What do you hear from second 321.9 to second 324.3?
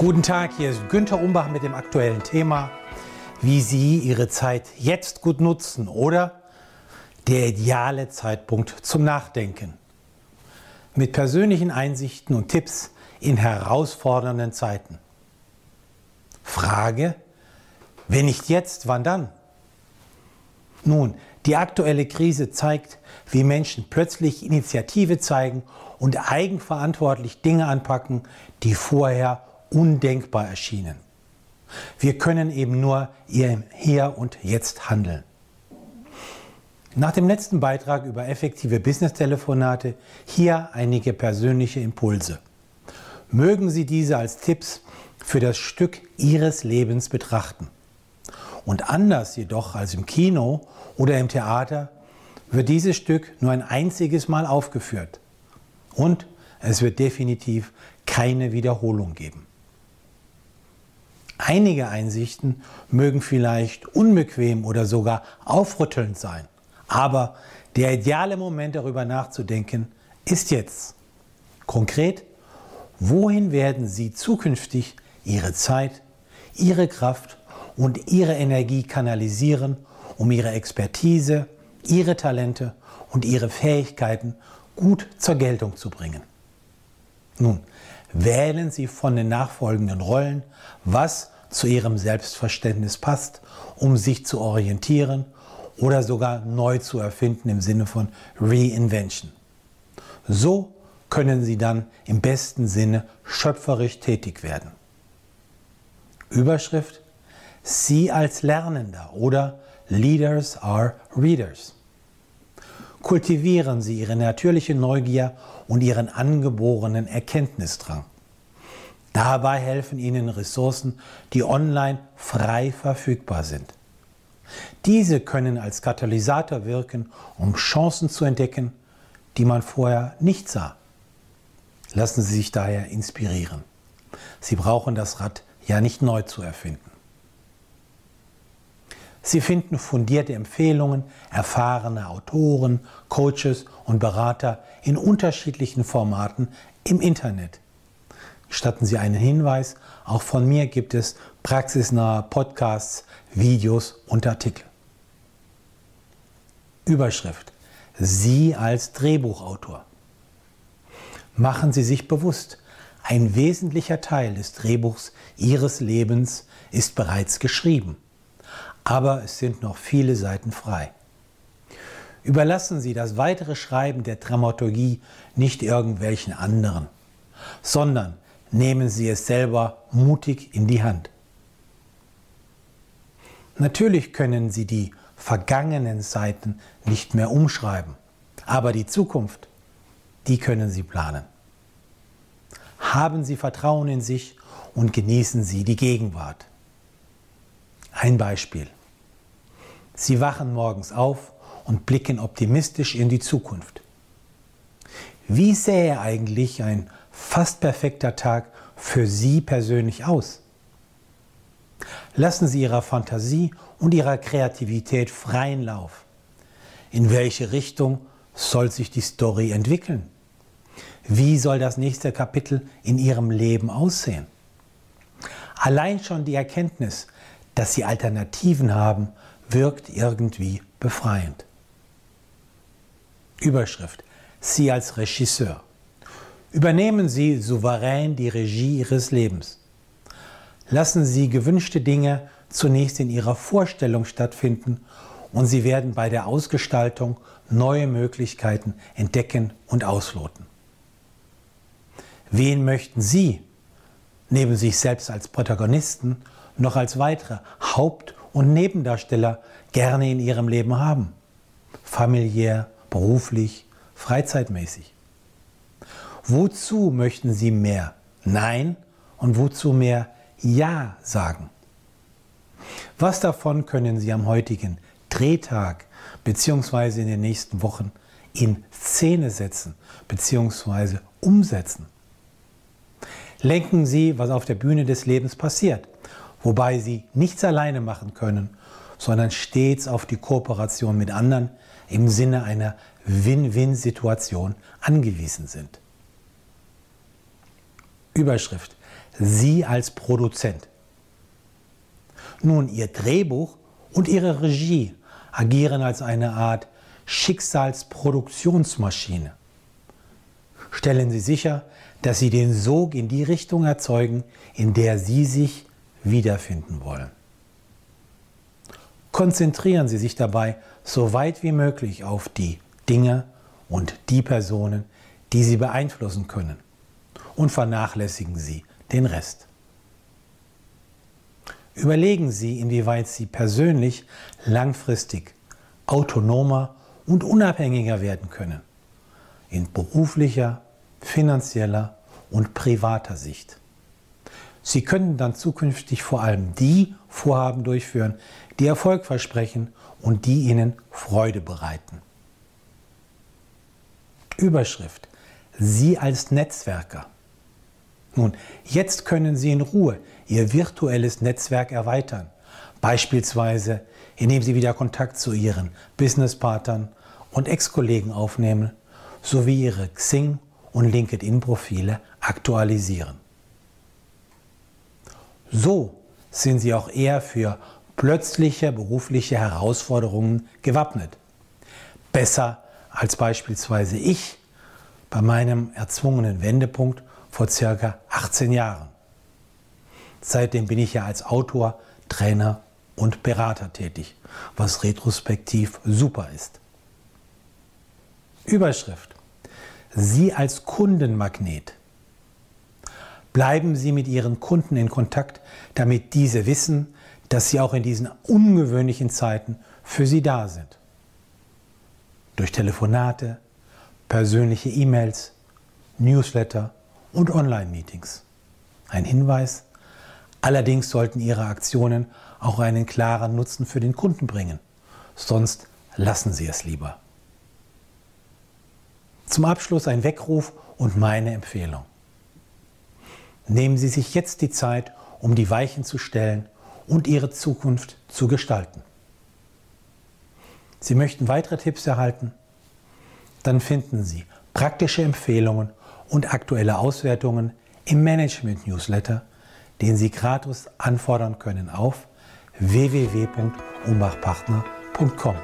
auf die Dinge und die